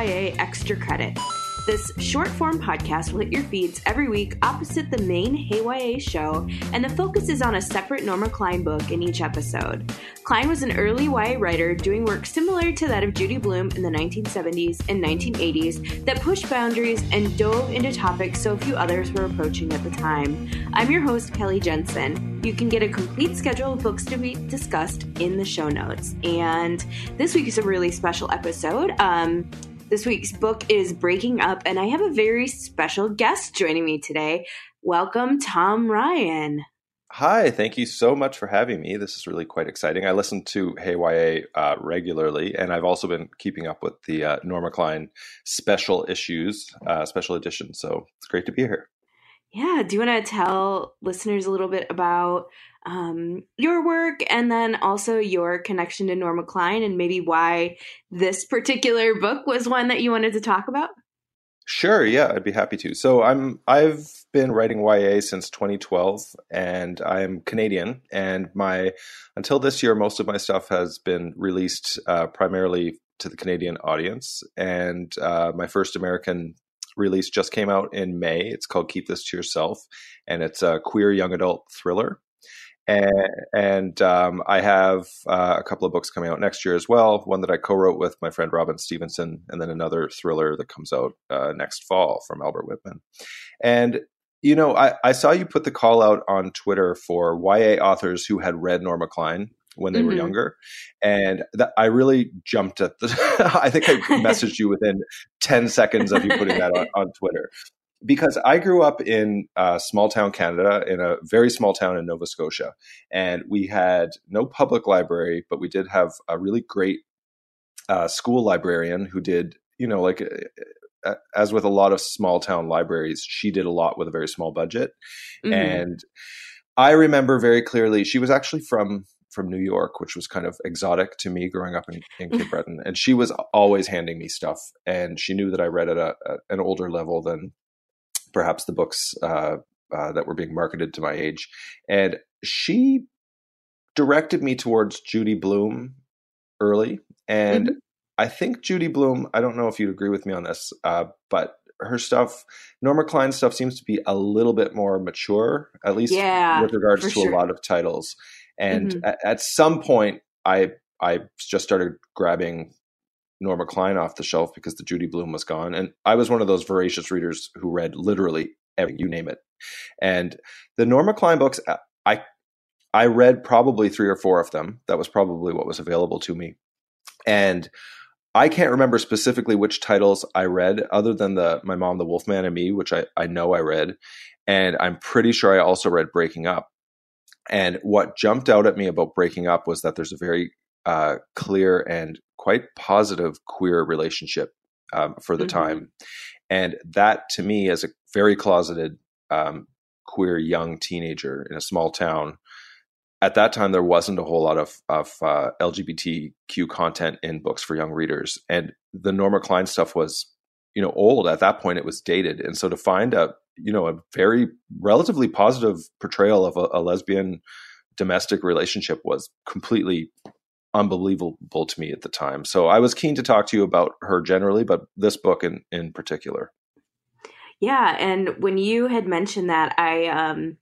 [0.00, 1.18] HeyYA Extra Credit.
[1.66, 6.48] This short form podcast will hit your feeds every week opposite the main HeyYA show,
[6.72, 9.92] and the focus is on a separate Norma Klein book in each episode.
[10.24, 13.82] Klein was an early YA writer doing work similar to that of Judy Blume in
[13.82, 19.26] the 1970s and 1980s that pushed boundaries and dove into topics so few others were
[19.26, 20.48] approaching at the time.
[20.72, 22.42] I'm your host, Kelly Jensen.
[22.42, 26.14] You can get a complete schedule of books to be discussed in the show notes.
[26.24, 26.82] And
[27.18, 28.92] this week is a really special episode.
[28.98, 29.46] Um,
[29.90, 33.98] this week's book is Breaking Up, and I have a very special guest joining me
[33.98, 34.46] today.
[34.82, 36.64] Welcome, Tom Ryan.
[37.10, 38.96] Hi, thank you so much for having me.
[38.96, 40.06] This is really quite exciting.
[40.06, 44.36] I listen to HeyYA uh, regularly, and I've also been keeping up with the uh,
[44.44, 45.10] Norma Klein
[45.44, 47.74] special issues, uh, special edition.
[47.74, 48.88] So it's great to be here.
[49.52, 49.82] Yeah.
[49.84, 52.46] Do you want to tell listeners a little bit about
[52.86, 57.76] um, your work and then also your connection to Norma Klein and maybe why
[58.10, 60.90] this particular book was one that you wanted to talk about?
[61.66, 62.94] Sure, yeah, I'd be happy to.
[62.94, 66.20] So I'm I've been writing YA since 2012
[66.50, 68.92] and I'm Canadian and my
[69.36, 73.76] until this year most of my stuff has been released uh, primarily to the Canadian
[73.84, 76.54] audience and uh, my first American
[76.96, 78.40] release just came out in May.
[78.40, 79.78] It's called Keep This to Yourself
[80.26, 82.18] and it's a queer young adult thriller
[82.86, 86.88] and, and um, I have uh, a couple of books coming out next year as
[86.88, 87.22] well.
[87.24, 90.92] One that I co-wrote with my friend Robin Stevenson, and then another thriller that comes
[90.92, 93.00] out uh, next fall from Albert Whitman.
[93.62, 94.00] And
[94.42, 98.24] you know, I, I, saw you put the call out on Twitter for YA authors
[98.24, 100.08] who had read Norma Klein when they mm-hmm.
[100.08, 100.56] were younger,
[101.02, 103.58] and that, I really jumped at the.
[103.62, 105.02] I think I messaged you within
[105.40, 107.50] ten seconds of you putting that on, on Twitter
[108.04, 112.06] because I grew up in uh, small town Canada, in a very small town in
[112.06, 112.74] Nova Scotia,
[113.10, 117.00] and we had no public library, but we did have a really great
[117.88, 120.22] uh, school librarian who did, you know, like
[121.04, 124.12] uh, as with a lot of small town libraries, she did a lot with a
[124.12, 124.92] very small budget,
[125.44, 125.52] mm-hmm.
[125.52, 126.00] and
[126.76, 130.56] I remember very clearly she was actually from from New York, which was kind of
[130.64, 132.80] exotic to me growing up in, in Cape Breton.
[132.84, 136.14] And she was always handing me stuff, and she knew that I read at a,
[136.26, 137.52] a, an older level than
[138.32, 139.56] perhaps the books uh,
[139.94, 141.48] uh, that were being marketed to my age.
[141.88, 143.06] And she
[143.96, 145.94] directed me towards Judy Blume
[146.60, 147.00] early.
[147.28, 147.78] And mm-hmm.
[148.18, 149.28] I think Judy Blume.
[149.32, 152.44] I don't know if you'd agree with me on this, uh, but her stuff,
[152.82, 156.72] Norma Klein stuff seems to be a little bit more mature, at least yeah, with
[156.72, 157.32] regards to sure.
[157.32, 158.14] a lot of titles.
[158.58, 159.04] And mm-hmm.
[159.04, 162.74] at, at some point, I I just started grabbing
[163.40, 165.74] Norma Klein off the shelf because the Judy Blume was gone.
[165.74, 169.38] And I was one of those voracious readers who read literally every, you name it.
[170.00, 170.36] And
[170.76, 172.22] the Norma Klein books, uh, I
[172.92, 174.80] I read probably three or four of them.
[174.88, 176.56] That was probably what was available to me.
[177.26, 177.68] And
[178.34, 182.44] I can't remember specifically which titles I read, other than the My Mom, the Wolfman,
[182.44, 183.94] and Me, which I, I know I read.
[184.46, 186.68] And I'm pretty sure I also read Breaking Up.
[187.48, 190.52] And what jumped out at me about Breaking Up was that there's a very
[190.86, 194.54] uh, clear and quite positive queer relationship
[194.94, 195.58] um, for the mm-hmm.
[195.58, 195.92] time.
[196.48, 198.96] And that to me, as a very closeted
[199.30, 199.66] um,
[200.06, 202.38] queer young teenager in a small town,
[203.20, 207.62] at that time there wasn't a whole lot of, of uh, LGBTQ content in books
[207.62, 208.38] for young readers.
[208.48, 210.24] And the Norma Klein stuff was,
[210.74, 211.28] you know, old.
[211.28, 212.40] At that point, it was dated.
[212.40, 214.48] And so to find a, you know, a very
[214.80, 217.42] relatively positive portrayal of a, a lesbian
[217.98, 220.10] domestic relationship was completely
[220.74, 222.44] unbelievable to me at the time.
[222.44, 225.64] So I was keen to talk to you about her generally, but this book in
[225.72, 226.52] in particular.
[227.60, 230.56] Yeah, and when you had mentioned that, I um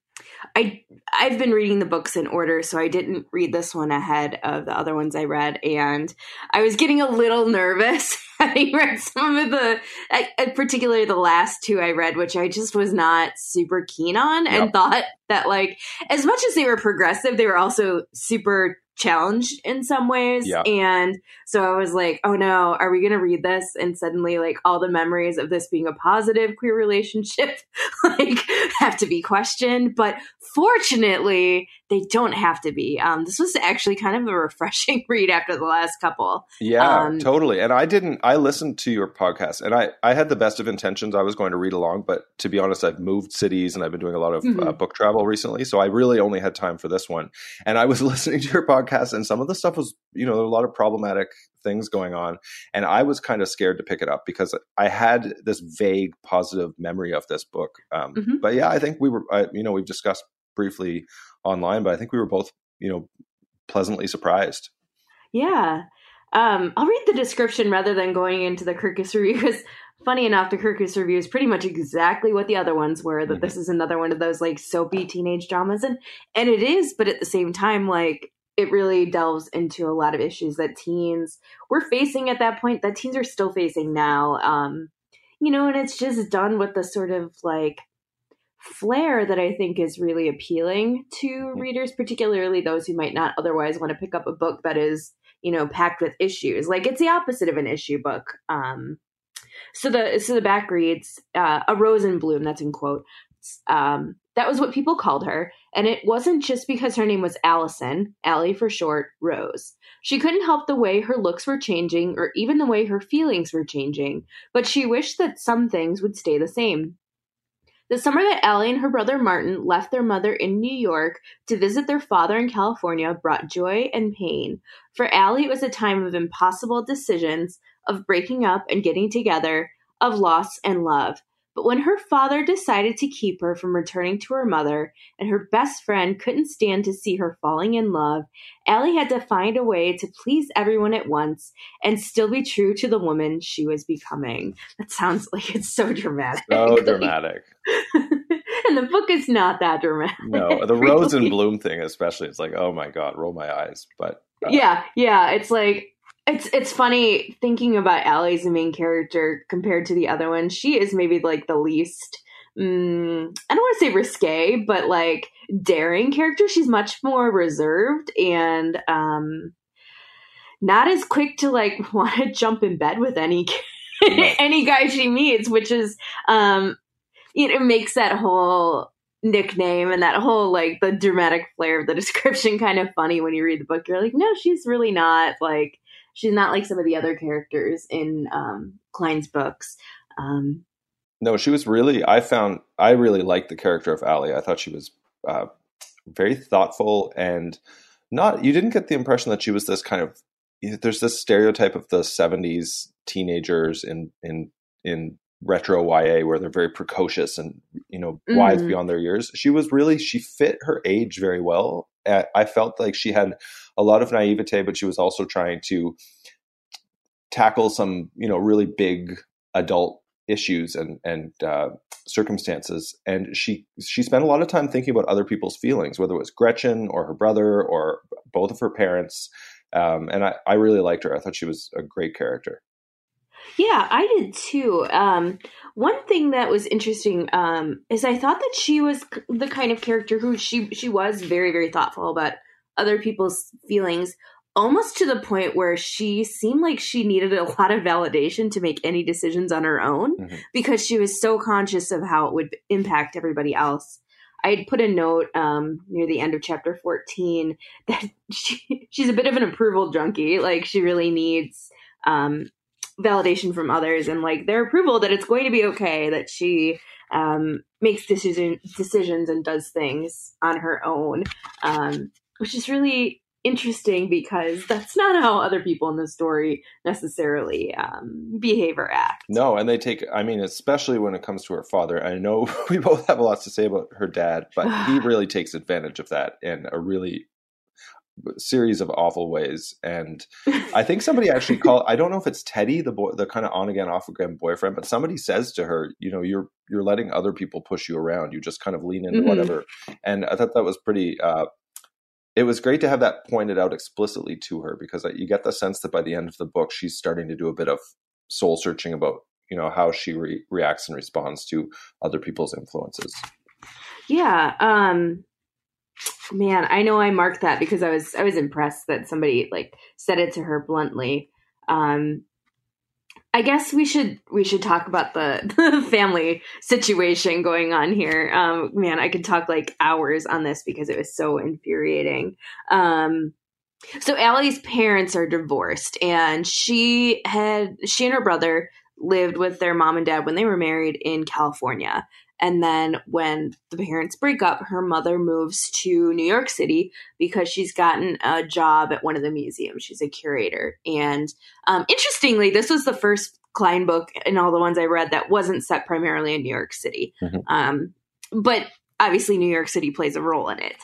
[0.56, 0.82] I
[1.12, 4.64] I've been reading the books in order, so I didn't read this one ahead of
[4.64, 6.12] the other ones I read, and
[6.52, 9.80] I was getting a little nervous having read some of the,
[10.54, 14.62] particularly the last two I read, which I just was not super keen on, yep.
[14.62, 15.78] and thought that like
[16.08, 20.46] as much as they were progressive, they were also super challenged in some ways.
[20.46, 20.62] Yeah.
[20.62, 23.64] And so I was like, oh no, are we going to read this?
[23.80, 27.58] And suddenly, like, all the memories of this being a positive queer relationship,
[28.04, 28.38] like,
[28.80, 29.94] have to be questioned.
[29.94, 30.16] But
[30.54, 33.00] fortunately, they don't have to be.
[33.00, 36.44] Um, this was actually kind of a refreshing read after the last couple.
[36.60, 37.60] Yeah, um, totally.
[37.60, 40.68] And I didn't, I listened to your podcast and I, I had the best of
[40.68, 41.14] intentions.
[41.14, 43.90] I was going to read along, but to be honest, I've moved cities and I've
[43.90, 44.68] been doing a lot of mm-hmm.
[44.68, 45.64] uh, book travel recently.
[45.64, 47.30] So I really only had time for this one.
[47.64, 50.32] And I was listening to your podcast and some of the stuff was, you know,
[50.32, 51.28] there were a lot of problematic
[51.62, 52.38] things going on.
[52.74, 56.12] And I was kind of scared to pick it up because I had this vague
[56.24, 57.70] positive memory of this book.
[57.92, 58.36] Um, mm-hmm.
[58.40, 60.24] But yeah, I think we were, I, you know, we've discussed
[60.56, 61.04] briefly
[61.44, 63.08] online, but I think we were both, you know,
[63.68, 64.70] pleasantly surprised.
[65.32, 65.82] Yeah.
[66.32, 69.62] Um, I'll read the description rather than going into the Kirkus review because,
[70.04, 73.24] funny enough, the Kirkus review is pretty much exactly what the other ones were.
[73.24, 73.40] That mm-hmm.
[73.40, 75.98] this is another one of those like soapy teenage dramas, and
[76.34, 80.16] and it is, but at the same time, like it really delves into a lot
[80.16, 81.38] of issues that teens
[81.70, 84.34] were facing at that point that teens are still facing now.
[84.38, 84.88] Um,
[85.40, 87.78] you know, and it's just done with the sort of like
[88.60, 93.78] flair that I think is really appealing to readers, particularly those who might not otherwise
[93.78, 96.66] want to pick up a book that is, you know, packed with issues.
[96.66, 98.24] Like it's the opposite of an issue book.
[98.48, 98.98] Um,
[99.72, 102.42] so the so the back reads uh, a rose in bloom.
[102.42, 103.04] That's in quote.
[103.68, 107.36] Um, that was what people called her, and it wasn't just because her name was
[107.44, 109.74] Allison, Allie for short, Rose.
[110.02, 113.52] She couldn't help the way her looks were changing, or even the way her feelings
[113.52, 116.96] were changing, but she wished that some things would stay the same.
[117.90, 121.56] The summer that Allie and her brother Martin left their mother in New York to
[121.56, 124.60] visit their father in California brought joy and pain.
[124.94, 129.70] For Allie, it was a time of impossible decisions, of breaking up and getting together,
[130.02, 131.22] of loss and love.
[131.58, 135.48] But when her father decided to keep her from returning to her mother, and her
[135.50, 138.22] best friend couldn't stand to see her falling in love,
[138.68, 141.50] Allie had to find a way to please everyone at once
[141.82, 144.54] and still be true to the woman she was becoming.
[144.78, 146.44] That sounds like it's so dramatic.
[146.48, 147.42] So dramatic.
[147.94, 150.16] and the book is not that dramatic.
[150.28, 150.92] No, the really.
[151.00, 153.88] rose and bloom thing, especially, it's like, oh my God, roll my eyes.
[153.98, 155.88] But uh, yeah, yeah, it's like
[156.28, 160.48] it's it's funny thinking about Allie as the main character compared to the other one.
[160.50, 162.22] She is maybe like the least
[162.58, 165.30] mm, I don't want to say risque, but like
[165.62, 166.46] daring character.
[166.46, 169.54] She's much more reserved and um
[170.60, 173.46] not as quick to like want to jump in bed with any
[174.06, 175.96] any guy she meets, which is
[176.28, 176.76] um
[177.34, 178.92] you know makes that whole
[179.22, 183.34] nickname and that whole like the dramatic flair of the description kind of funny when
[183.34, 183.88] you read the book.
[183.88, 185.78] You're like, no, she's really not like
[186.18, 189.76] she's not like some of the other characters in um, Klein's books.
[190.18, 190.64] Um,
[191.20, 192.04] no, she was really.
[192.04, 194.34] I found I really liked the character of Allie.
[194.34, 194.90] I thought she was
[195.28, 195.46] uh,
[196.08, 197.56] very thoughtful and
[198.10, 198.44] not.
[198.44, 200.20] You didn't get the impression that she was this kind of.
[200.60, 204.50] There's this stereotype of the '70s teenagers in in
[204.84, 208.38] in retro YA where they're very precocious and you know mm-hmm.
[208.38, 209.30] wise beyond their years.
[209.36, 211.88] She was really she fit her age very well.
[212.34, 213.34] I felt like she had
[213.78, 215.96] a lot of naivete, but she was also trying to
[217.30, 219.18] tackle some you know really big
[219.54, 221.70] adult issues and and uh,
[222.06, 222.94] circumstances.
[223.06, 226.18] And she she spent a lot of time thinking about other people's feelings, whether it
[226.18, 228.00] was Gretchen or her brother or
[228.32, 229.30] both of her parents.
[229.72, 231.14] Um, and I, I really liked her.
[231.14, 232.62] I thought she was a great character.
[233.56, 234.86] Yeah, I did too.
[234.90, 235.38] Um,
[235.74, 239.80] one thing that was interesting um, is I thought that she was the kind of
[239.80, 242.34] character who she she was very very thoughtful about
[242.78, 244.16] other people's feelings,
[244.56, 248.60] almost to the point where she seemed like she needed a lot of validation to
[248.60, 250.36] make any decisions on her own mm-hmm.
[250.52, 254.00] because she was so conscious of how it would impact everybody else.
[254.44, 259.08] I had put a note um, near the end of chapter 14 that she, she's
[259.08, 260.38] a bit of an approval junkie.
[260.38, 261.70] Like, she really needs
[262.06, 262.50] um,
[263.00, 266.80] validation from others and like their approval that it's going to be okay that she
[267.12, 271.24] um, makes decision decisions and does things on her own,
[271.62, 277.74] um, which is really interesting because that's not how other people in the story necessarily
[277.74, 279.24] um, behave or act.
[279.28, 280.04] No, and they take.
[280.12, 282.04] I mean, especially when it comes to her father.
[282.04, 285.26] I know we both have a lot to say about her dad, but he really
[285.26, 287.26] takes advantage of that in a really
[288.36, 289.76] series of awful ways.
[289.84, 290.26] And
[290.74, 291.84] I think somebody actually called.
[291.86, 294.36] I don't know if it's Teddy, the boy, the kind of on again, off again
[294.40, 297.96] boyfriend, but somebody says to her, you know, you're you're letting other people push you
[297.96, 298.32] around.
[298.32, 299.28] You just kind of lean into mm-hmm.
[299.28, 299.64] whatever.
[300.04, 301.20] And I thought that was pretty.
[301.20, 301.46] Uh,
[302.38, 305.50] it was great to have that pointed out explicitly to her because you get the
[305.50, 307.80] sense that by the end of the book, she's starting to do a bit of
[308.28, 309.16] soul searching about
[309.50, 311.68] you know how she re- reacts and responds to
[312.00, 313.12] other people's influences.
[314.08, 314.54] Yeah.
[314.60, 315.24] Um
[316.30, 319.74] Man, I know I marked that because I was I was impressed that somebody like
[319.96, 321.30] said it to her bluntly.
[321.68, 322.22] Um
[323.34, 325.40] I guess we should we should talk about the,
[325.82, 328.30] the family situation going on here.
[328.32, 332.36] Um man, I could talk like hours on this because it was so infuriating.
[332.70, 333.34] Um
[334.00, 339.74] so Allie's parents are divorced and she had she and her brother lived with their
[339.74, 342.06] mom and dad when they were married in California.
[342.40, 347.48] And then when the parents break up, her mother moves to New York City because
[347.48, 349.82] she's gotten a job at one of the museums.
[349.82, 350.78] She's a curator.
[350.86, 351.28] And
[351.66, 355.30] um, interestingly, this was the first Klein book in all the ones I read that
[355.30, 357.12] wasn't set primarily in New York City.
[357.20, 357.38] Mm-hmm.
[357.48, 357.94] Um,
[358.30, 358.66] but
[359.00, 360.76] obviously New York City plays a role in it.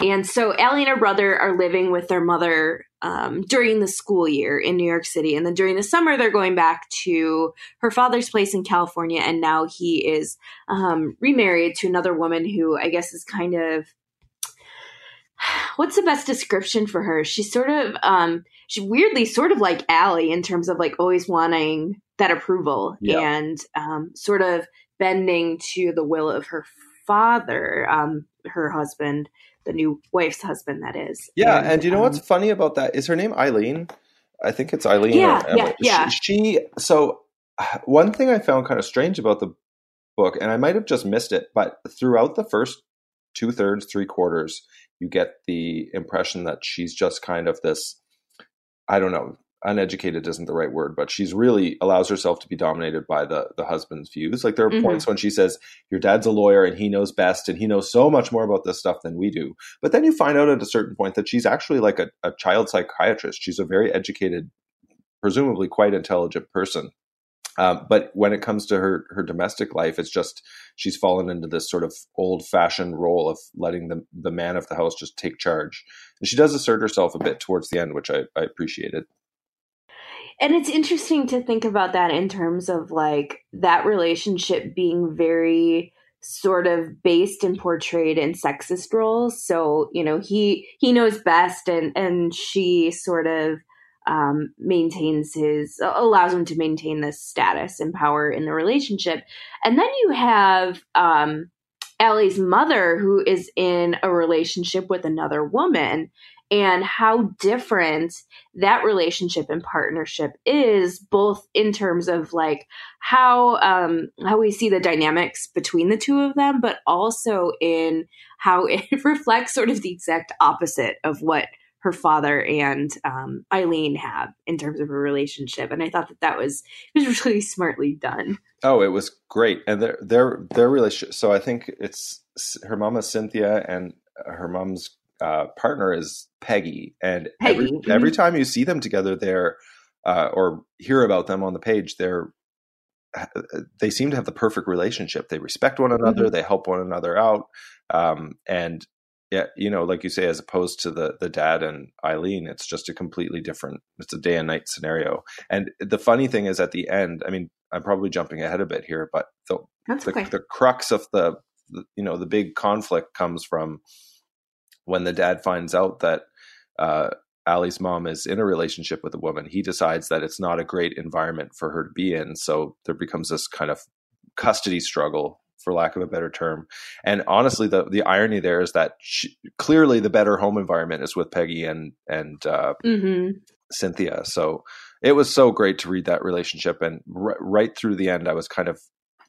[0.00, 4.26] And so Allie and her brother are living with their mother um, during the school
[4.26, 5.36] year in New York City.
[5.36, 9.20] And then during the summer, they're going back to her father's place in California.
[9.20, 10.36] And now he is
[10.68, 13.86] um, remarried to another woman who I guess is kind of.
[15.74, 17.24] What's the best description for her?
[17.24, 21.28] She's sort of, um, she's weirdly sort of like Allie in terms of like always
[21.28, 23.18] wanting that approval yeah.
[23.18, 24.68] and um, sort of
[25.00, 26.64] bending to the will of her
[27.06, 29.28] father, um, her husband,
[29.64, 31.30] the new wife's husband, that is.
[31.36, 32.94] Yeah, and, and you know um, what's funny about that?
[32.94, 33.88] Is her name Eileen?
[34.42, 35.14] I think it's Eileen.
[35.14, 36.08] Yeah, yeah, yeah.
[36.08, 37.20] She, she, so
[37.84, 39.54] one thing I found kind of strange about the
[40.16, 42.82] book, and I might have just missed it, but throughout the first
[43.34, 44.66] two thirds, three quarters,
[45.00, 48.00] you get the impression that she's just kind of this.
[48.88, 52.56] I don't know uneducated isn't the right word, but she's really allows herself to be
[52.56, 54.44] dominated by the the husband's views.
[54.44, 54.84] Like there are mm-hmm.
[54.84, 55.58] points when she says,
[55.90, 58.64] "Your dad's a lawyer and he knows best, and he knows so much more about
[58.64, 61.28] this stuff than we do." But then you find out at a certain point that
[61.28, 63.40] she's actually like a, a child psychiatrist.
[63.42, 64.50] She's a very educated,
[65.20, 66.90] presumably quite intelligent person.
[67.58, 70.42] Um, but when it comes to her her domestic life, it's just
[70.76, 74.66] she's fallen into this sort of old fashioned role of letting the the man of
[74.68, 75.84] the house just take charge.
[76.20, 79.04] And she does assert herself a bit towards the end, which I, I appreciated
[80.40, 85.92] and it's interesting to think about that in terms of like that relationship being very
[86.20, 89.44] sort of based and portrayed in sexist roles.
[89.44, 93.58] So you know he he knows best and and she sort of
[94.06, 99.24] um, maintains his allows him to maintain this status and power in the relationship.
[99.64, 101.50] And then you have um
[102.00, 106.10] Allie's mother who is in a relationship with another woman
[106.52, 108.14] and how different
[108.54, 112.68] that relationship and partnership is both in terms of like
[113.00, 118.06] how um how we see the dynamics between the two of them but also in
[118.38, 123.96] how it reflects sort of the exact opposite of what her father and um, Eileen
[123.96, 126.62] have in terms of a relationship, and I thought that that was
[126.94, 128.38] was really smartly done.
[128.62, 131.12] Oh, it was great, and their their their relationship.
[131.12, 132.20] So I think it's
[132.68, 133.94] her mama Cynthia and
[134.24, 134.90] her mom's
[135.22, 137.54] uh, partner is Peggy, and Peggy.
[137.54, 137.90] every mm-hmm.
[137.90, 139.56] every time you see them together, there
[140.04, 142.32] uh, or hear about them on the page, they're
[143.16, 143.26] uh,
[143.80, 145.28] they seem to have the perfect relationship.
[145.28, 146.32] They respect one another, mm-hmm.
[146.32, 147.46] they help one another out,
[147.90, 148.86] um, and
[149.30, 152.66] yeah, you know, like you say, as opposed to the the dad and Eileen, it's
[152.66, 153.80] just a completely different.
[153.98, 155.22] It's a day and night scenario.
[155.48, 158.66] And the funny thing is, at the end, I mean, I'm probably jumping ahead a
[158.66, 160.24] bit here, but the the, okay.
[160.24, 161.36] the crux of the,
[161.70, 163.80] the you know the big conflict comes from
[164.84, 166.22] when the dad finds out that
[166.78, 167.10] uh,
[167.46, 170.64] Allie's mom is in a relationship with a woman, he decides that it's not a
[170.64, 172.36] great environment for her to be in.
[172.36, 173.80] So there becomes this kind of
[174.36, 176.66] custody struggle, for lack of a better term.
[177.04, 181.16] And honestly, the the irony there is that she, clearly the better home environment is
[181.16, 183.38] with Peggy and and uh, mm-hmm.
[183.70, 184.22] Cynthia.
[184.24, 184.64] So
[185.02, 188.34] it was so great to read that relationship, and r- right through the end, I
[188.34, 188.80] was kind of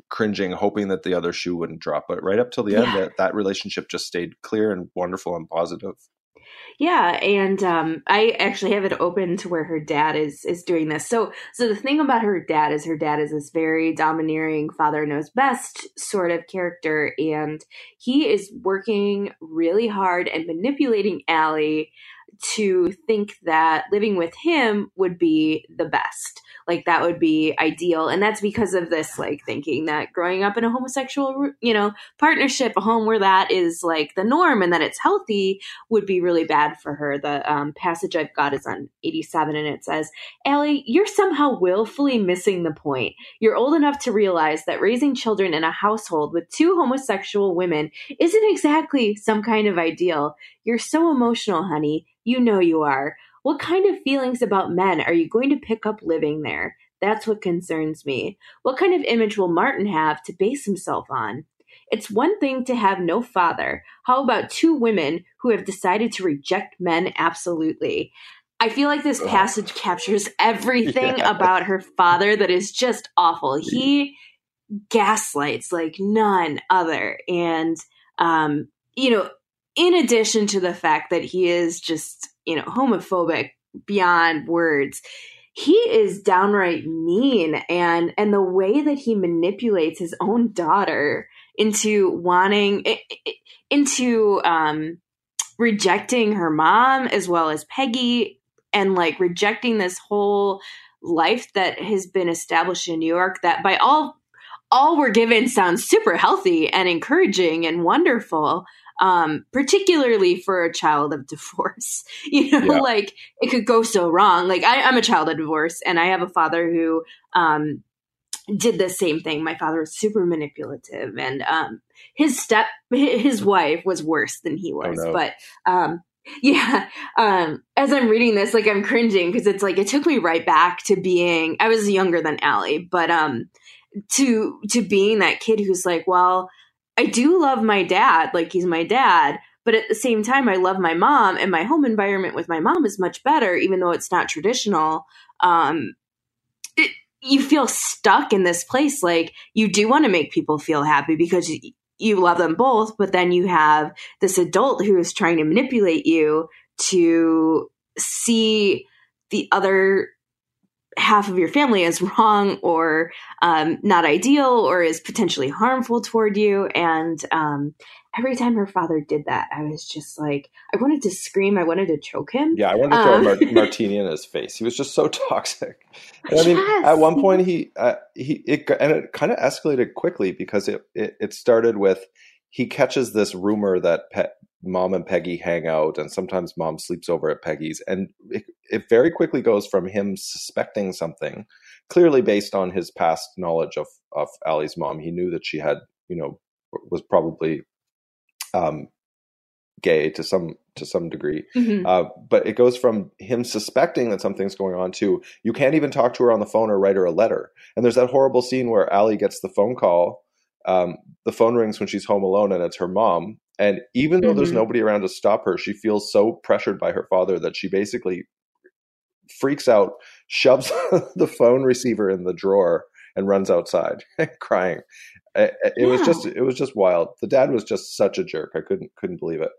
[0.09, 2.05] cringing, hoping that the other shoe wouldn't drop.
[2.07, 2.83] But right up till the yeah.
[2.83, 5.95] end, that, that relationship just stayed clear and wonderful and positive.
[6.79, 10.89] Yeah, and um, I actually have it open to where her dad is is doing
[10.89, 11.07] this.
[11.07, 15.05] So, so the thing about her dad is her dad is this very domineering, father
[15.05, 17.63] knows best sort of character, and
[17.99, 21.91] he is working really hard and manipulating Allie
[22.41, 26.41] to think that living with him would be the best.
[26.67, 28.07] Like that would be ideal.
[28.07, 31.91] And that's because of this like thinking that growing up in a homosexual you know
[32.17, 36.21] partnership a home where that is like the norm and that it's healthy would be
[36.21, 37.17] really bad for her.
[37.17, 40.09] The um, passage i've got is on 87 and it says
[40.45, 43.15] Allie, you're somehow willfully missing the point.
[43.39, 47.91] You're old enough to realize that raising children in a household with two homosexual women
[48.19, 50.35] isn't exactly some kind of ideal.
[50.63, 55.13] You're so emotional honey you know you are what kind of feelings about men are
[55.13, 56.77] you going to pick up living there?
[57.01, 58.37] That's what concerns me.
[58.63, 61.43] What kind of image will Martin have to base himself on?
[61.91, 63.83] It's one thing to have no father.
[64.03, 68.13] How about two women who have decided to reject men absolutely?
[68.61, 71.29] I feel like this passage captures everything yeah.
[71.29, 73.55] about her father that is just awful.
[73.55, 74.15] He
[74.89, 77.19] gaslights like none other.
[77.27, 77.75] And,
[78.17, 79.29] um, you know,
[79.75, 83.51] in addition to the fact that he is just you know, homophobic
[83.85, 85.01] beyond words.
[85.53, 92.09] He is downright mean and and the way that he manipulates his own daughter into
[92.09, 92.85] wanting
[93.69, 94.97] into um
[95.59, 98.41] rejecting her mom as well as Peggy
[98.73, 100.59] and like rejecting this whole
[101.03, 104.17] life that has been established in New York that by all
[104.71, 108.65] all we're given sounds super healthy and encouraging and wonderful
[109.01, 112.03] um, particularly for a child of divorce.
[112.25, 112.79] You know, yeah.
[112.79, 114.47] like it could go so wrong.
[114.47, 117.83] Like I, am a child of divorce, and I have a father who um,
[118.57, 119.43] did the same thing.
[119.43, 121.81] My father was super manipulative, and um,
[122.15, 124.99] his step, his wife was worse than he was.
[124.99, 125.13] Oh, no.
[125.13, 125.33] But
[125.65, 126.01] um,
[126.41, 130.17] yeah, um, as I'm reading this, like I'm cringing because it's like it took me
[130.17, 131.57] right back to being.
[131.59, 133.49] I was younger than Allie, but um,
[134.13, 136.49] to to being that kid who's like, well,
[136.97, 140.55] I do love my dad, like he's my dad, but at the same time, I
[140.55, 143.91] love my mom, and my home environment with my mom is much better, even though
[143.91, 145.05] it's not traditional.
[145.39, 145.95] Um,
[146.77, 149.01] it, you feel stuck in this place.
[149.01, 152.97] Like you do want to make people feel happy because you, you love them both,
[152.97, 158.85] but then you have this adult who is trying to manipulate you to see
[159.29, 160.09] the other
[160.97, 166.37] half of your family is wrong or um, not ideal or is potentially harmful toward
[166.37, 166.67] you.
[166.67, 167.73] And um,
[168.17, 171.57] every time her father did that, I was just like, I wanted to scream.
[171.57, 172.55] I wanted to choke him.
[172.57, 174.55] Yeah, I wanted to throw um, a martini in his face.
[174.55, 175.85] He was just so toxic.
[176.29, 176.85] And I mean, yes.
[176.85, 180.85] at one point, he uh, he it and it kind of escalated quickly because it,
[180.95, 182.05] it it started with
[182.49, 184.27] he catches this rumor that Pe-
[184.63, 188.83] mom and Peggy hang out, and sometimes mom sleeps over at Peggy's, and it, it
[188.89, 191.45] very quickly goes from him suspecting something,
[191.89, 194.99] clearly based on his past knowledge of of Allie's mom.
[194.99, 195.77] He knew that she had,
[196.07, 196.39] you know,
[196.89, 197.61] was probably
[198.53, 198.87] um,
[199.81, 201.43] gay to some to some degree.
[201.55, 201.85] Mm-hmm.
[201.85, 205.91] Uh, but it goes from him suspecting that something's going on to you can't even
[205.91, 207.51] talk to her on the phone or write her a letter.
[207.75, 210.22] And there's that horrible scene where Allie gets the phone call
[210.65, 213.37] um, the phone rings when she's home alone and it's her mom.
[213.59, 214.37] And even though mm-hmm.
[214.37, 217.69] there's nobody around to stop her, she feels so pressured by her father that she
[217.69, 218.23] basically
[219.39, 219.93] freaks out,
[220.27, 220.69] shoves
[221.15, 224.03] the phone receiver in the drawer, and runs outside
[224.41, 224.79] crying.
[225.35, 225.85] It, it yeah.
[225.85, 227.09] was just it was just wild.
[227.21, 228.51] The dad was just such a jerk.
[228.55, 229.51] I couldn't couldn't believe it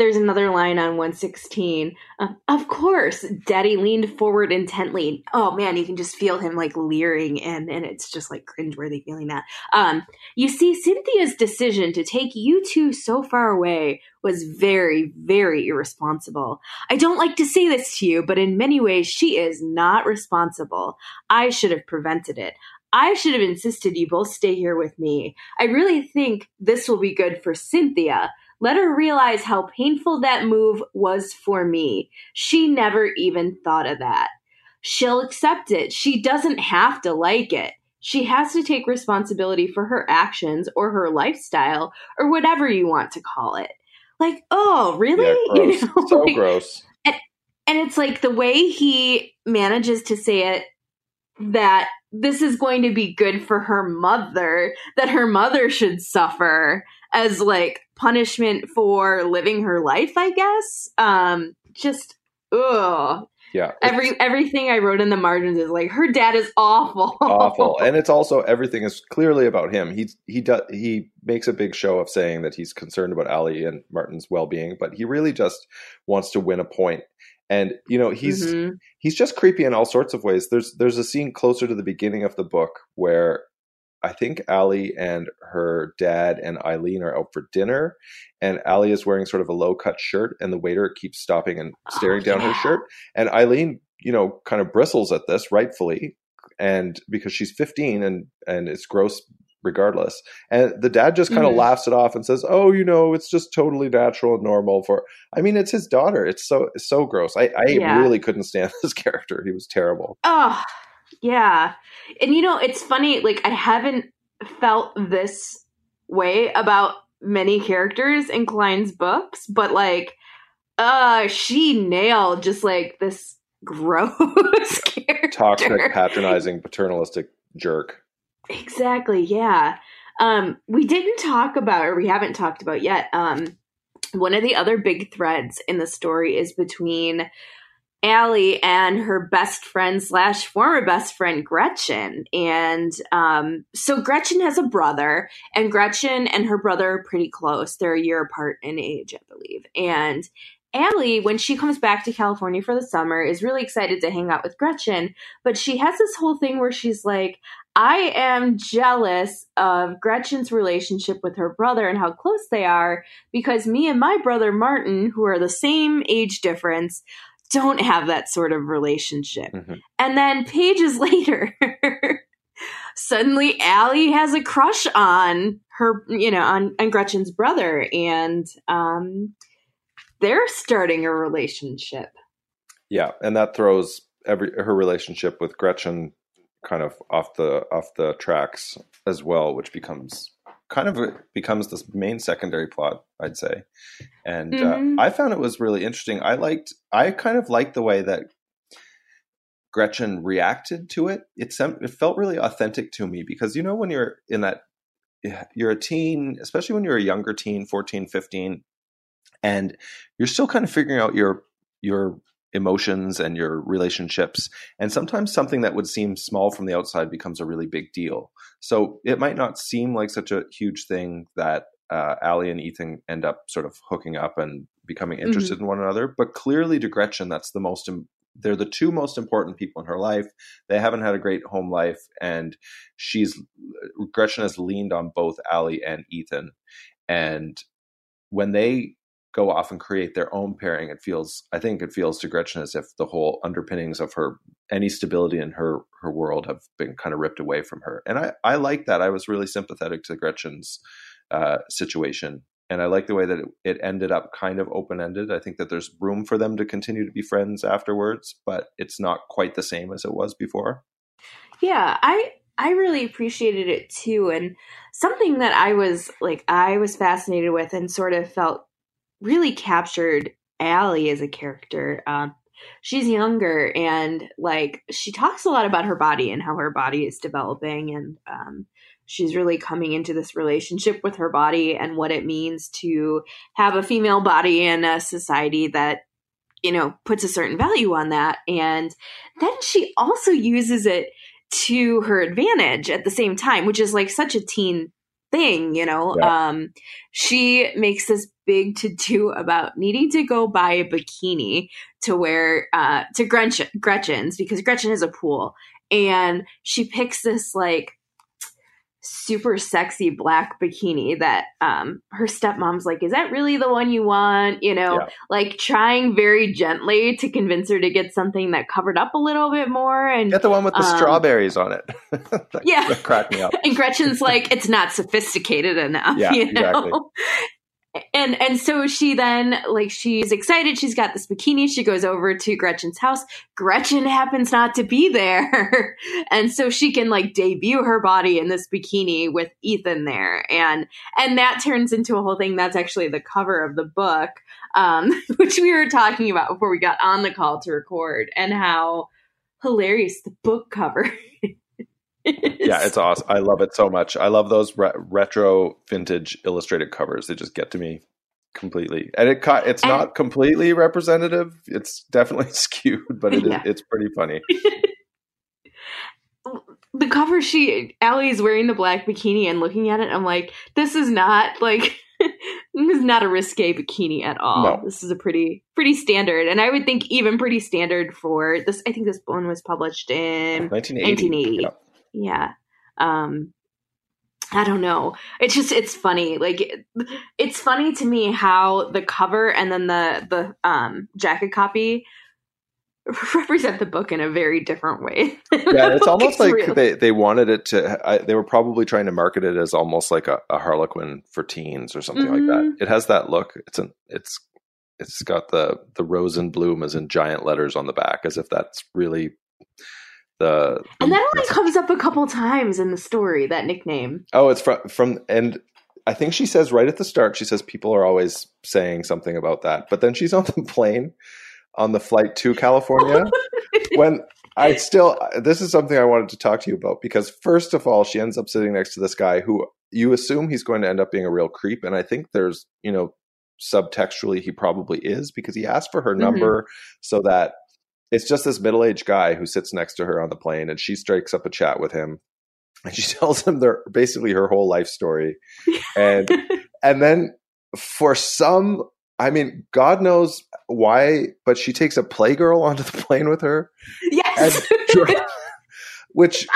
[0.00, 1.94] there's another line on 116.
[2.18, 5.22] Uh, of course, Daddy leaned forward intently.
[5.34, 9.04] Oh man, you can just feel him like leering, and and it's just like cringeworthy
[9.04, 9.44] feeling that.
[9.74, 15.68] Um, you see, Cynthia's decision to take you two so far away was very, very
[15.68, 16.62] irresponsible.
[16.88, 20.06] I don't like to say this to you, but in many ways, she is not
[20.06, 20.96] responsible.
[21.28, 22.54] I should have prevented it.
[22.92, 25.36] I should have insisted you both stay here with me.
[25.58, 28.30] I really think this will be good for Cynthia.
[28.60, 32.10] Let her realize how painful that move was for me.
[32.34, 34.28] She never even thought of that.
[34.82, 35.92] She'll accept it.
[35.92, 37.72] She doesn't have to like it.
[38.00, 43.10] She has to take responsibility for her actions or her lifestyle or whatever you want
[43.12, 43.70] to call it.
[44.18, 45.24] Like, oh, really?
[45.54, 46.82] Yeah, you know, so like, gross.
[47.04, 47.16] And,
[47.66, 50.64] and it's like the way he manages to say it
[51.38, 56.84] that this is going to be good for her mother, that her mother should suffer
[57.12, 60.88] as like punishment for living her life, I guess.
[60.98, 62.14] Um, just
[62.52, 63.26] ugh.
[63.52, 63.72] Yeah.
[63.82, 67.16] Every everything I wrote in the margins is like her dad is awful.
[67.20, 67.78] awful.
[67.82, 69.94] And it's also everything is clearly about him.
[69.94, 73.64] He he does he makes a big show of saying that he's concerned about Allie
[73.64, 75.66] and Martin's well-being, but he really just
[76.06, 77.02] wants to win a point.
[77.48, 78.74] And you know, he's mm-hmm.
[78.98, 80.48] he's just creepy in all sorts of ways.
[80.50, 83.42] There's there's a scene closer to the beginning of the book where
[84.02, 87.96] I think Allie and her dad and Eileen are out for dinner,
[88.40, 91.58] and Allie is wearing sort of a low cut shirt, and the waiter keeps stopping
[91.58, 92.52] and oh, staring oh, down yeah.
[92.52, 92.80] her shirt.
[93.14, 96.16] And Eileen, you know, kind of bristles at this, rightfully,
[96.58, 99.20] and because she's 15 and and it's gross
[99.62, 100.20] regardless.
[100.50, 101.58] And the dad just kind of mm-hmm.
[101.58, 105.04] laughs it off and says, "Oh, you know, it's just totally natural and normal for."
[105.36, 106.24] I mean, it's his daughter.
[106.24, 107.36] It's so it's so gross.
[107.36, 107.98] I I yeah.
[107.98, 109.42] really couldn't stand this character.
[109.44, 110.18] He was terrible.
[110.24, 110.62] Oh,
[111.22, 111.74] yeah.
[112.20, 114.06] And you know, it's funny, like I haven't
[114.60, 115.64] felt this
[116.08, 120.16] way about many characters in Klein's books, but like
[120.78, 125.28] uh she nailed just like this gross character.
[125.28, 128.02] Toxic, patronizing, paternalistic jerk.
[128.48, 129.76] Exactly, yeah.
[130.20, 133.08] Um we didn't talk about or we haven't talked about yet.
[133.12, 133.58] Um
[134.12, 137.30] one of the other big threads in the story is between
[138.02, 142.24] Allie and her best friend slash former best friend Gretchen.
[142.32, 147.76] And um, so Gretchen has a brother, and Gretchen and her brother are pretty close.
[147.76, 149.64] They're a year apart in age, I believe.
[149.76, 150.28] And
[150.72, 154.30] Allie, when she comes back to California for the summer, is really excited to hang
[154.30, 155.14] out with Gretchen.
[155.42, 157.40] But she has this whole thing where she's like,
[157.74, 163.66] I am jealous of Gretchen's relationship with her brother and how close they are because
[163.66, 167.02] me and my brother Martin, who are the same age difference,
[167.50, 169.52] don't have that sort of relationship.
[169.52, 169.74] Mm-hmm.
[169.98, 171.56] And then pages later,
[172.96, 179.34] suddenly Allie has a crush on her, you know, on, on Gretchen's brother, and um,
[180.20, 182.10] they're starting a relationship.
[182.88, 186.12] Yeah, and that throws every her relationship with Gretchen
[186.66, 190.30] kind of off the off the tracks as well, which becomes
[190.70, 193.64] kind of becomes the main secondary plot, I'd say.
[194.24, 194.98] And mm-hmm.
[194.98, 196.22] uh, I found it was really interesting.
[196.22, 198.24] I liked, I kind of liked the way that
[199.72, 201.22] Gretchen reacted to it.
[201.36, 204.62] It it felt really authentic to me because you know when you're in that
[205.54, 208.64] you're a teen, especially when you're a younger teen, 14, 15,
[209.42, 209.76] and
[210.18, 211.44] you're still kind of figuring out your
[211.82, 212.20] your
[212.52, 214.48] emotions and your relationships.
[214.78, 218.30] And sometimes something that would seem small from the outside becomes a really big deal.
[218.60, 223.02] So it might not seem like such a huge thing that uh, Allie and Ethan
[223.08, 225.28] end up sort of hooking up and becoming mm-hmm.
[225.28, 225.64] interested mm-hmm.
[225.64, 226.14] in one another.
[226.16, 227.88] But clearly, to Gretchen, that's the most.
[227.88, 230.26] Im- they're the two most important people in her life.
[230.68, 232.56] They haven't had a great home life, and
[232.96, 233.40] she's
[234.12, 236.52] Gretchen has leaned on both Allie and Ethan.
[237.08, 237.60] And
[238.30, 238.94] when they
[239.32, 242.62] go off and create their own pairing, it feels I think it feels to Gretchen
[242.62, 244.36] as if the whole underpinnings of her
[244.70, 248.02] any stability in her her world have been kind of ripped away from her.
[248.06, 249.02] And I I like that.
[249.02, 250.80] I was really sympathetic to Gretchen's
[251.30, 252.42] uh, situation.
[252.68, 255.32] And I like the way that it, it ended up kind of open ended.
[255.32, 259.00] I think that there's room for them to continue to be friends afterwards, but it's
[259.00, 260.84] not quite the same as it was before.
[261.60, 264.30] Yeah, I I really appreciated it too.
[264.30, 264.54] And
[264.92, 268.66] something that I was like, I was fascinated with and sort of felt
[269.20, 272.02] really captured Allie as a character.
[272.06, 272.34] Um,
[272.82, 277.06] she's younger and like she talks a lot about her body and how her body
[277.06, 278.66] is developing and um,
[279.06, 283.22] she's really coming into this relationship with her body and what it means to
[283.54, 286.00] have a female body in a society that
[286.62, 288.94] you know puts a certain value on that and
[289.40, 291.08] then she also uses it
[291.50, 294.92] to her advantage at the same time which is like such a teen
[295.30, 296.16] thing, you know.
[296.18, 296.48] Yeah.
[296.48, 296.72] Um,
[297.12, 301.68] she makes this big to do about needing to go buy a bikini
[302.02, 305.54] to wear uh, to Gretchen, Gretchen's because Gretchen has a pool,
[305.90, 307.92] and she picks this like
[309.02, 314.02] super sexy black bikini that um her stepmom's like is that really the one you
[314.02, 314.62] want?
[314.62, 315.08] You know yeah.
[315.28, 319.50] like trying very gently to convince her to get something that covered up a little
[319.50, 321.84] bit more and get the one with the um, strawberries on it.
[322.30, 322.88] That, yeah.
[322.88, 323.52] that cracked me up.
[323.64, 326.60] And gretchen's like it's not sophisticated enough yeah, you know?
[326.60, 326.92] exactly
[328.14, 330.78] and and so she then like she's excited.
[330.78, 331.68] She's got this bikini.
[331.68, 333.24] She goes over to gretchen's house.
[333.56, 335.96] Gretchen happens not to be there.
[336.32, 340.44] And so she can like debut her body in this bikini with ethan there.
[340.50, 340.86] And
[341.18, 342.56] and that turns into a whole thing.
[342.56, 344.30] That's actually the cover of the book
[344.74, 348.52] um, which we were talking about before we got on the call to record and
[348.52, 349.08] how
[349.62, 351.10] hilarious the book cover
[352.24, 353.26] yeah, it's awesome.
[353.28, 354.16] I love it so much.
[354.16, 357.26] I love those re- retro vintage illustrated covers.
[357.26, 358.02] They just get to me
[358.54, 359.10] completely.
[359.16, 361.60] And it it's and, not completely representative.
[361.66, 363.60] It's definitely skewed, but it yeah.
[363.60, 364.40] is, it's pretty funny.
[366.94, 370.94] the cover she Allie's wearing the black bikini and looking at it, I'm like, this
[370.94, 374.64] is not like this is not a risque bikini at all.
[374.64, 374.80] No.
[374.84, 378.82] This is a pretty pretty standard, and I would think even pretty standard for this.
[378.86, 381.28] I think this one was published in 1980.
[381.30, 381.62] 1980.
[381.62, 381.70] Yeah
[382.12, 382.52] yeah
[382.98, 383.52] um
[384.52, 385.14] I don't know.
[385.40, 386.38] It's just it's funny.
[386.38, 386.84] Like it,
[387.38, 392.04] it's funny to me how the cover and then the the um jacket copy
[393.34, 395.38] represent the book in a very different way.
[395.52, 396.74] yeah, it's almost like real.
[396.74, 398.08] they they wanted it to.
[398.08, 401.42] I, they were probably trying to market it as almost like a, a Harlequin for
[401.42, 402.34] teens or something mm-hmm.
[402.34, 402.64] like that.
[402.64, 402.82] Mm-hmm.
[402.82, 403.54] It has that look.
[403.66, 404.38] It's an it's
[404.98, 408.36] it's got the the rose and bloom as in giant letters on the back, as
[408.36, 409.30] if that's really
[410.40, 413.46] the, and that only comes up a couple times in the story.
[413.46, 414.24] That nickname.
[414.32, 415.60] Oh, it's from from and
[416.06, 417.36] I think she says right at the start.
[417.36, 421.12] She says people are always saying something about that, but then she's on the plane
[421.76, 423.24] on the flight to California
[423.94, 424.20] when
[424.56, 427.86] I still this is something I wanted to talk to you about because first of
[427.86, 430.88] all, she ends up sitting next to this guy who you assume he's going to
[430.88, 433.14] end up being a real creep, and I think there's you know
[433.60, 436.22] subtextually he probably is because he asked for her mm-hmm.
[436.22, 436.66] number
[437.02, 437.52] so that
[438.10, 440.80] it's just this middle aged guy who sits next to her on the plane, and
[440.80, 442.20] she strikes up a chat with him,
[442.84, 445.36] and she tells him their basically her whole life story,
[445.96, 446.30] and
[446.82, 447.34] and then
[447.76, 448.82] for some,
[449.18, 453.70] I mean, God knows why, but she takes a playgirl onto the plane with her,
[454.10, 454.66] yes,
[456.12, 456.46] which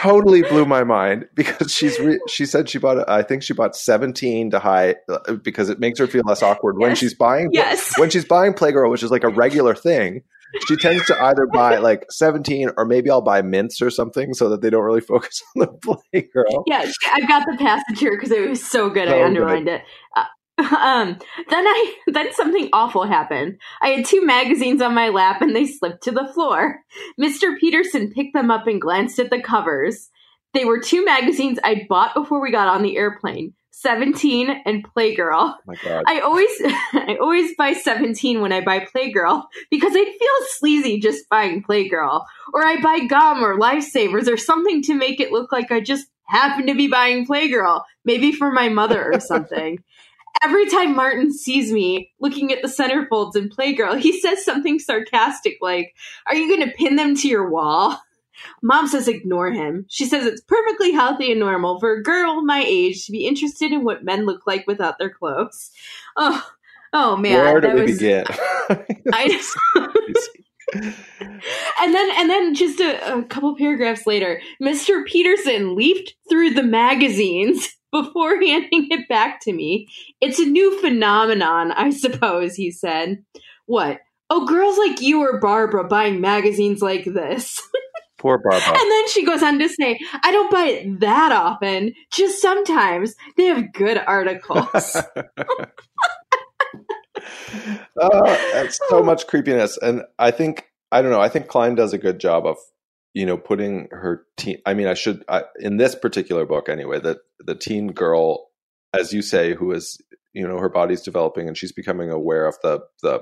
[0.00, 3.76] totally blew my mind because she's re- she said she bought I think she bought
[3.76, 6.86] 17 to hide uh, because it makes her feel less awkward yes.
[6.86, 7.98] when she's buying yes.
[7.98, 10.22] when she's buying Playgirl which is like a regular thing
[10.66, 14.48] she tends to either buy like 17 or maybe I'll buy mints or something so
[14.48, 15.68] that they don't really focus on the
[16.14, 16.64] playgirl.
[16.66, 19.08] Yeah, I've got the passage here because it was so good.
[19.08, 19.74] So I underlined good.
[19.74, 19.82] it.
[20.16, 20.24] Uh,
[20.76, 21.18] um,
[21.48, 23.58] then I then something awful happened.
[23.80, 26.80] I had two magazines on my lap and they slipped to the floor.
[27.20, 27.58] Mr.
[27.58, 30.10] Peterson picked them up and glanced at the covers.
[30.52, 33.54] They were two magazines I'd bought before we got on the airplane.
[33.70, 35.54] 17 and Playgirl.
[35.54, 36.04] Oh my God.
[36.06, 36.50] I always
[36.92, 42.24] I always buy 17 when I buy Playgirl because I feel sleazy just buying Playgirl.
[42.52, 46.08] Or I buy gum or lifesavers or something to make it look like I just
[46.26, 49.82] happen to be buying Playgirl, maybe for my mother or something.
[50.42, 55.58] Every time Martin sees me looking at the centerfolds in Playgirl, he says something sarcastic
[55.60, 55.94] like,
[56.26, 58.00] Are you going to pin them to your wall?
[58.62, 59.86] Mom says ignore him.
[59.88, 63.72] She says it's perfectly healthy and normal for a girl my age to be interested
[63.72, 65.70] in what men look like without their clothes.
[66.16, 66.46] Oh,
[66.92, 68.24] oh man, where do we was, begin?
[69.12, 69.42] I.
[71.80, 75.04] and then, and then, just a, a couple paragraphs later, Mr.
[75.04, 79.88] Peterson leafed through the magazines before handing it back to me.
[80.20, 83.24] It's a new phenomenon, I suppose, he said.
[83.66, 84.00] What?
[84.28, 87.60] Oh, girls like you or Barbara buying magazines like this.
[88.18, 88.78] Poor Barbara.
[88.78, 93.14] And then she goes on to say, I don't buy it that often, just sometimes.
[93.36, 94.96] They have good articles.
[97.98, 99.78] oh, that's so much creepiness.
[99.78, 102.58] And I think, I don't know, I think Klein does a good job of,
[103.14, 107.00] you know, putting her teen, I mean, I should, I, in this particular book anyway,
[107.00, 108.48] that the teen girl,
[108.92, 109.98] as you say, who is,
[110.32, 113.20] you know, her body's developing and she's becoming aware of the, the,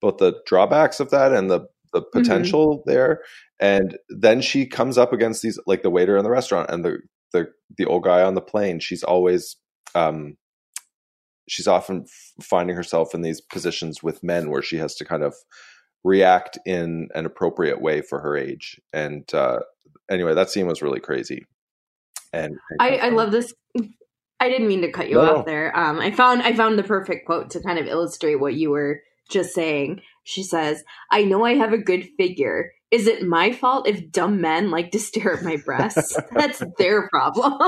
[0.00, 2.18] both the drawbacks of that and the the mm-hmm.
[2.18, 2.90] potential mm-hmm.
[2.90, 3.20] there
[3.58, 6.98] and then she comes up against these like the waiter in the restaurant and the
[7.32, 7.46] the
[7.76, 9.56] the old guy on the plane she's always
[9.94, 10.36] um
[11.48, 15.22] she's often f- finding herself in these positions with men where she has to kind
[15.22, 15.34] of
[16.04, 18.80] react in an appropriate way for her age.
[18.92, 19.60] And uh
[20.10, 21.46] anyway that scene was really crazy.
[22.32, 23.52] And i i love this.
[24.42, 25.76] I didn't mean to cut you no, off there.
[25.76, 29.00] Um i found i found the perfect quote to kind of illustrate what you were
[29.28, 30.00] just saying.
[30.24, 34.40] She says i know i have a good figure is it my fault if dumb
[34.40, 36.16] men like to stare at my breasts?
[36.32, 37.54] That's their problem.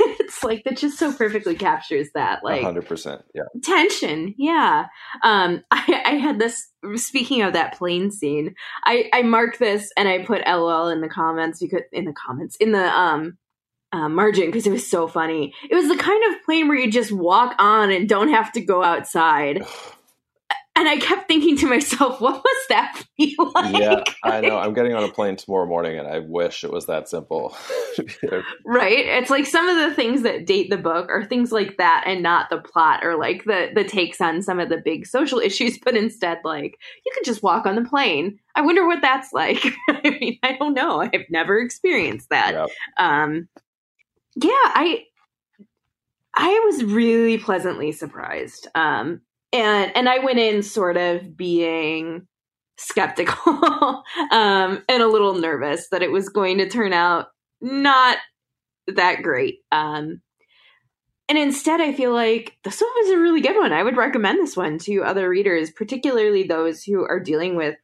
[0.00, 2.42] it's like that just so perfectly captures that.
[2.42, 3.22] Like hundred percent.
[3.34, 3.42] Yeah.
[3.62, 4.34] Tension.
[4.36, 4.86] Yeah.
[5.22, 10.08] Um I, I had this speaking of that plane scene, I, I marked this and
[10.08, 13.38] I put LOL in the comments because in the comments in the um
[13.92, 15.52] uh, margin because it was so funny.
[15.68, 18.60] It was the kind of plane where you just walk on and don't have to
[18.60, 19.64] go outside.
[20.74, 23.76] And I kept thinking to myself, what was that feel like?
[23.76, 24.56] Yeah, I know.
[24.56, 27.54] I'm getting on a plane tomorrow morning and I wish it was that simple.
[28.64, 29.04] right?
[29.04, 32.22] It's like some of the things that date the book are things like that and
[32.22, 35.78] not the plot or like the the takes on some of the big social issues,
[35.78, 38.38] but instead like you could just walk on the plane.
[38.54, 39.62] I wonder what that's like.
[39.90, 41.02] I mean, I don't know.
[41.02, 42.54] I've never experienced that.
[42.54, 42.68] Yep.
[42.96, 43.48] Um
[44.36, 45.04] yeah, I
[46.34, 48.68] I was really pleasantly surprised.
[48.74, 49.20] Um
[49.52, 52.26] and and I went in sort of being
[52.78, 57.28] skeptical um, and a little nervous that it was going to turn out
[57.60, 58.18] not
[58.88, 59.60] that great.
[59.70, 60.20] Um,
[61.28, 63.72] and instead, I feel like this one was a really good one.
[63.72, 67.76] I would recommend this one to other readers, particularly those who are dealing with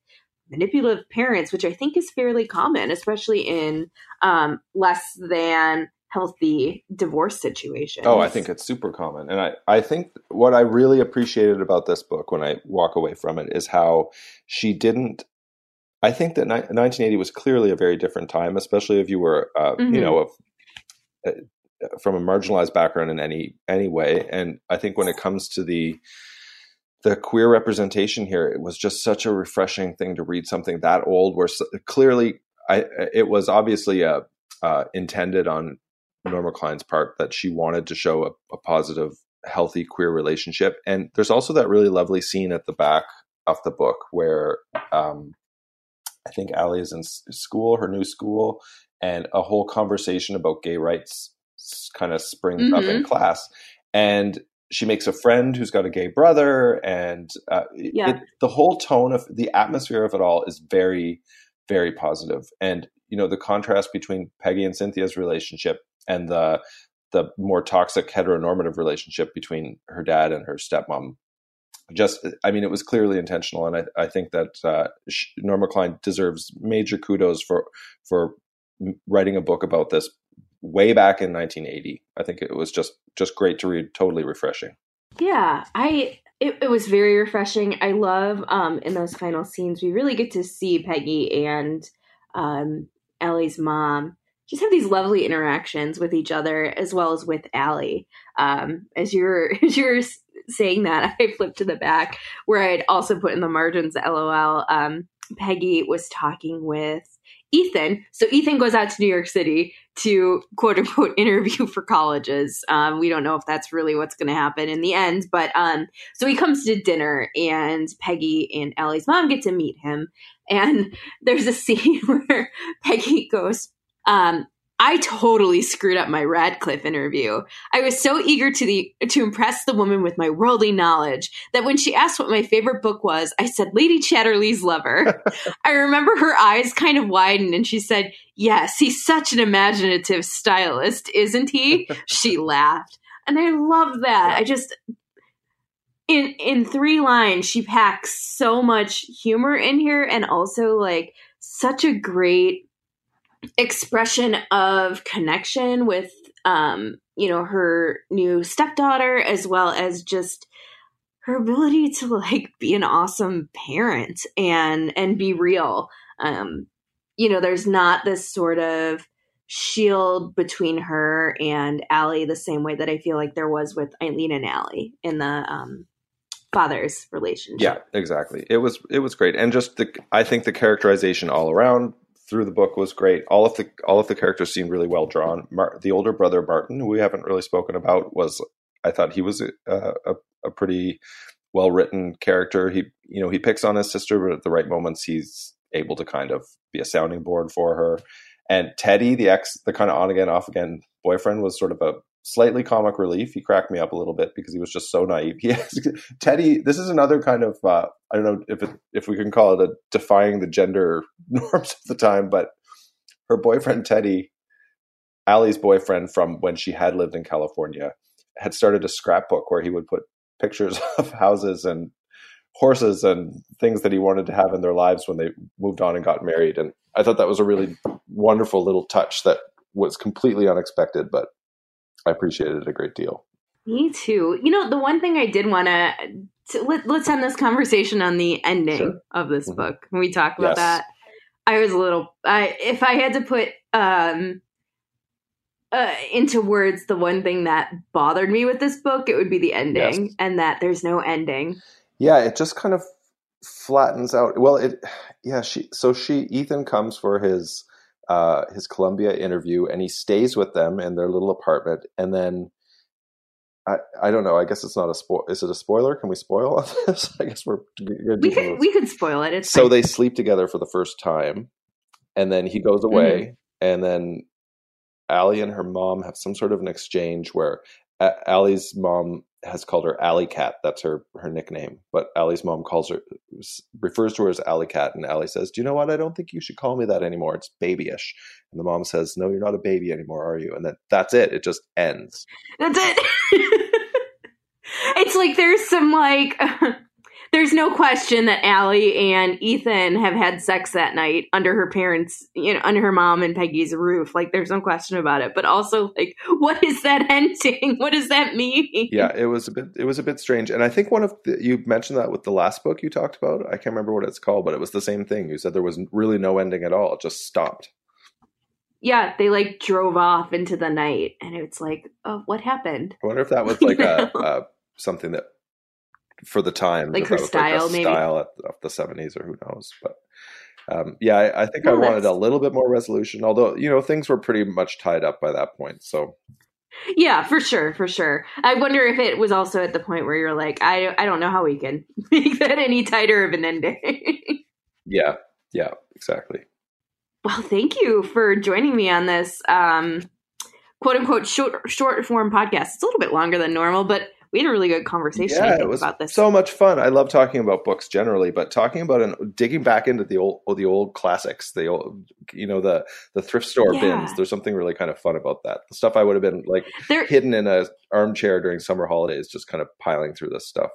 [0.50, 3.90] manipulative parents, which I think is fairly common, especially in
[4.22, 8.04] um, less than healthy divorce situation.
[8.06, 9.30] Oh, I think it's super common.
[9.30, 13.14] And I, I think what I really appreciated about this book when I walk away
[13.14, 14.10] from it is how
[14.46, 15.24] she didn't.
[16.02, 19.50] I think that ni- 1980 was clearly a very different time, especially if you were,
[19.58, 19.94] uh, mm-hmm.
[19.94, 20.30] you know, of,
[21.26, 21.32] uh,
[22.00, 24.26] from a marginalized background in any any way.
[24.30, 25.98] And I think when it comes to the
[27.04, 31.06] the queer representation here, it was just such a refreshing thing to read something that
[31.06, 34.22] old, where so, clearly I, it was obviously a,
[34.62, 35.78] uh, intended on
[36.30, 39.12] Norma Klein's part that she wanted to show a, a positive,
[39.46, 40.76] healthy queer relationship.
[40.86, 43.04] And there's also that really lovely scene at the back
[43.46, 44.58] of the book where
[44.92, 45.32] um,
[46.26, 48.60] I think Allie is in school, her new school,
[49.00, 51.32] and a whole conversation about gay rights
[51.94, 52.74] kind of springs mm-hmm.
[52.74, 53.04] up in mm-hmm.
[53.04, 53.48] class.
[53.94, 58.10] And she makes a friend who's got a gay brother, and uh, yeah.
[58.10, 61.22] it, the whole tone of the atmosphere of it all is very,
[61.68, 62.50] very positive.
[62.60, 66.60] And you know the contrast between Peggy and Cynthia's relationship and the
[67.12, 71.16] the more toxic heteronormative relationship between her dad and her stepmom.
[71.94, 74.88] Just, I mean, it was clearly intentional, and I, I think that uh,
[75.38, 77.64] Norma Klein deserves major kudos for
[78.06, 78.34] for
[79.06, 80.10] writing a book about this
[80.60, 82.02] way back in 1980.
[82.18, 84.76] I think it was just just great to read, totally refreshing.
[85.18, 87.76] Yeah, I it, it was very refreshing.
[87.80, 91.88] I love um, in those final scenes we really get to see Peggy and
[92.34, 94.17] um, Allie's mom
[94.48, 98.06] just have these lovely interactions with each other as well as with Allie.
[98.38, 100.00] Um, as you're as you're
[100.48, 104.64] saying that, I flipped to the back where I'd also put in the margins LOL.
[104.68, 107.02] Um, Peggy was talking with
[107.52, 108.04] Ethan.
[108.12, 112.64] So Ethan goes out to New York City to quote unquote interview for colleges.
[112.68, 115.50] Um, we don't know if that's really what's going to happen in the end, but
[115.54, 120.08] um, so he comes to dinner and Peggy and Allie's mom get to meet him.
[120.50, 122.50] And there's a scene where
[122.84, 123.68] Peggy goes,
[124.08, 124.46] um,
[124.80, 127.42] I totally screwed up my Radcliffe interview.
[127.72, 131.64] I was so eager to the to impress the woman with my worldly knowledge that
[131.64, 135.22] when she asked what my favorite book was, I said Lady Chatterley's Lover.
[135.64, 140.24] I remember her eyes kind of widened and she said, "Yes, he's such an imaginative
[140.24, 142.98] stylist, isn't he?" she laughed.
[143.26, 144.36] And I love that.
[144.38, 144.76] I just
[146.06, 151.84] in in three lines she packs so much humor in here and also like such
[151.84, 152.67] a great
[153.56, 156.10] expression of connection with
[156.44, 160.46] um you know her new stepdaughter as well as just
[161.20, 166.66] her ability to like be an awesome parent and and be real um
[167.16, 169.06] you know there's not this sort of
[169.46, 173.94] shield between her and Allie the same way that I feel like there was with
[174.02, 175.86] Eileen and Allie in the um
[176.52, 177.60] father's relationship.
[177.60, 178.46] Yeah, exactly.
[178.50, 181.94] It was it was great, and just the I think the characterization all around
[182.28, 183.24] through the book was great.
[183.28, 185.46] All of the all of the characters seemed really well drawn.
[185.50, 188.44] Mar- the older brother Martin, who we haven't really spoken about, was
[188.84, 190.14] I thought he was a, a,
[190.44, 191.00] a pretty
[191.52, 192.70] well written character.
[192.70, 195.96] He you know he picks on his sister, but at the right moments he's able
[195.96, 197.98] to kind of be a sounding board for her.
[198.50, 201.78] And Teddy, the ex, the kind of on again off again boyfriend, was sort of
[201.82, 203.32] a slightly comic relief.
[203.32, 205.36] He cracked me up a little bit because he was just so naive.
[205.40, 205.78] He has,
[206.20, 206.60] Teddy.
[206.60, 209.58] This is another kind of uh, I don't know if it, if we can call
[209.58, 212.50] it a defying the gender norms of the time, but
[213.28, 214.32] her boyfriend Teddy,
[215.26, 217.92] Allie's boyfriend from when she had lived in California,
[218.38, 220.02] had started a scrapbook where he would put
[220.40, 221.90] pictures of houses and
[222.54, 225.28] horses and things that he wanted to have in their lives when they
[225.60, 226.58] moved on and got married.
[226.58, 227.76] And I thought that was a really
[228.08, 229.38] wonderful little touch that
[229.74, 231.28] was completely unexpected, but
[232.06, 233.24] I appreciated it a great deal.
[233.66, 234.38] Me too.
[234.42, 235.92] You know, the one thing I did want to
[236.64, 239.02] let, us end this conversation on the ending sure.
[239.12, 239.60] of this mm-hmm.
[239.60, 239.86] book.
[239.90, 240.56] When we talk about yes.
[240.56, 240.84] that,
[241.46, 242.14] I was a little.
[242.24, 244.40] I if I had to put um
[245.70, 249.38] uh, into words the one thing that bothered me with this book, it would be
[249.38, 250.14] the ending, yes.
[250.18, 251.60] and that there's no ending.
[251.98, 252.82] Yeah, it just kind of
[253.44, 254.38] flattens out.
[254.38, 254.82] Well, it
[255.24, 255.42] yeah.
[255.42, 257.64] She so she Ethan comes for his
[258.08, 262.50] uh, his Columbia interview, and he stays with them in their little apartment, and then.
[263.66, 264.38] I, I don't know.
[264.38, 265.24] I guess it's not a spoil.
[265.28, 265.94] Is it a spoiler?
[265.94, 267.14] Can we spoil this?
[267.20, 267.58] I guess we're.
[267.78, 269.34] We could, we could spoil it.
[269.34, 269.70] It's so fine.
[269.70, 271.50] they sleep together for the first time,
[272.16, 273.32] and then he goes away, mm-hmm.
[273.60, 274.22] and then
[275.10, 277.60] Allie and her mom have some sort of an exchange where
[278.26, 280.56] Allie's mom has called her Alley Cat.
[280.62, 281.78] That's her her nickname.
[281.92, 283.00] But Allie's mom calls her
[283.80, 285.90] refers to her as Alley Cat, and Allie says, "Do you know what?
[285.90, 287.34] I don't think you should call me that anymore.
[287.34, 288.14] It's babyish."
[288.52, 291.14] And the mom says, "No, you're not a baby anymore, are you?" And then that's
[291.14, 291.32] it.
[291.32, 292.26] It just ends.
[292.58, 292.98] That's it.
[294.96, 296.40] it's like there's some like
[297.32, 302.26] there's no question that Allie and Ethan have had sex that night under her parents,
[302.34, 304.14] you know, under her mom and Peggy's roof.
[304.14, 305.32] Like, there's no question about it.
[305.34, 307.76] But also, like, what is that ending?
[307.78, 308.88] What does that mean?
[308.92, 310.50] Yeah, it was a bit, it was a bit strange.
[310.50, 313.16] And I think one of the, you mentioned that with the last book you talked
[313.16, 313.46] about.
[313.46, 315.28] I can't remember what it's called, but it was the same thing.
[315.28, 316.94] You said there was really no ending at all.
[316.94, 317.70] It just stopped.
[318.80, 322.94] Yeah, they like drove off into the night, and it's like, oh, what happened?
[323.02, 324.42] I wonder if that was like a, a
[324.76, 325.24] something that
[326.24, 329.72] for the time, like her style, like maybe style of the seventies or who knows.
[329.82, 329.96] But
[330.70, 333.24] um, yeah, I, I think I wanted a little bit more resolution.
[333.24, 335.82] Although you know things were pretty much tied up by that point.
[335.82, 336.16] So
[336.96, 338.24] yeah, for sure, for sure.
[338.42, 341.20] I wonder if it was also at the point where you're like, I I don't
[341.20, 343.80] know how we can make that any tighter of an ending.
[344.86, 345.16] yeah,
[345.52, 346.40] yeah, exactly.
[347.24, 350.02] Well, thank you for joining me on this um,
[350.80, 352.74] quote unquote short short form podcast.
[352.74, 355.58] It's a little bit longer than normal, but we had a really good conversation yeah,
[355.58, 356.12] it was about this.
[356.12, 356.78] So much fun.
[356.78, 360.40] I love talking about books generally, but talking about and digging back into the old
[360.56, 363.80] the old classics, the old you know the the thrift store yeah.
[363.80, 364.16] bins.
[364.16, 365.60] There's something really kind of fun about that.
[365.70, 369.28] The stuff I would have been like there, hidden in a armchair during summer holidays,
[369.28, 370.70] just kind of piling through this stuff.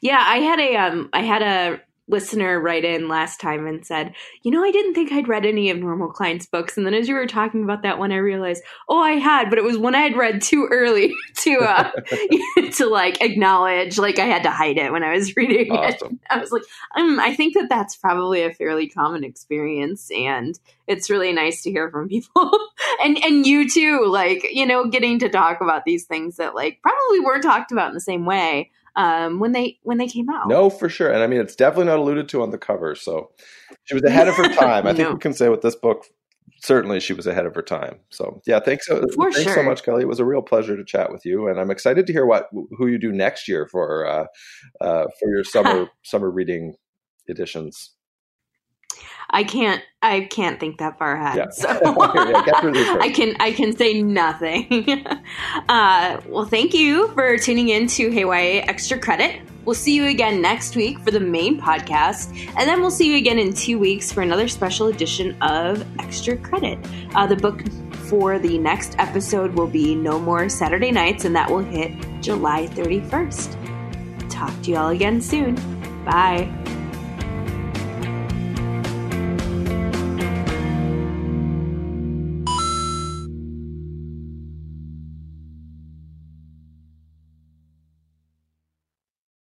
[0.00, 4.14] Yeah, I had a um I had a listener write in last time and said,
[4.42, 7.08] "You know, I didn't think I'd read any of Norma Klein's books." And then as
[7.08, 9.94] you were talking about that one, I realized, "Oh, I had, but it was one
[9.94, 11.90] I had read too early to uh
[12.72, 13.98] to like acknowledge.
[13.98, 16.20] Like I had to hide it when I was reading awesome.
[16.22, 16.26] it.
[16.30, 16.62] I was like,
[16.96, 21.70] um, I think that that's probably a fairly common experience, and it's really nice to
[21.70, 22.50] hear from people
[23.02, 24.06] and and you too.
[24.06, 27.88] Like you know, getting to talk about these things that like probably weren't talked about
[27.88, 30.48] in the same way." Um, when they when they came out.
[30.48, 32.94] No, for sure, and I mean it's definitely not alluded to on the cover.
[32.94, 33.30] So
[33.84, 34.86] she was ahead of her time.
[34.86, 35.14] I think no.
[35.14, 36.06] we can say with this book,
[36.62, 37.98] certainly she was ahead of her time.
[38.10, 39.54] So yeah, thanks so for thanks sure.
[39.54, 40.02] so much, Kelly.
[40.02, 42.48] It was a real pleasure to chat with you, and I'm excited to hear what
[42.52, 44.26] who you do next year for uh,
[44.80, 46.74] uh, for your summer summer reading
[47.28, 47.90] editions.
[49.30, 51.36] I can't I can't think that far ahead.
[51.36, 51.50] Yeah.
[51.50, 51.68] So
[53.00, 54.86] I can I can say nothing.
[55.68, 59.40] uh, well, thank you for tuning in to Hey Extra Credit.
[59.64, 63.16] We'll see you again next week for the main podcast, and then we'll see you
[63.16, 66.78] again in two weeks for another special edition of Extra Credit.
[67.14, 67.62] Uh, the book
[68.04, 72.66] for the next episode will be No More Saturday Nights, and that will hit July
[72.68, 74.28] 31st.
[74.28, 75.54] Talk to you all again soon.
[76.04, 76.83] Bye.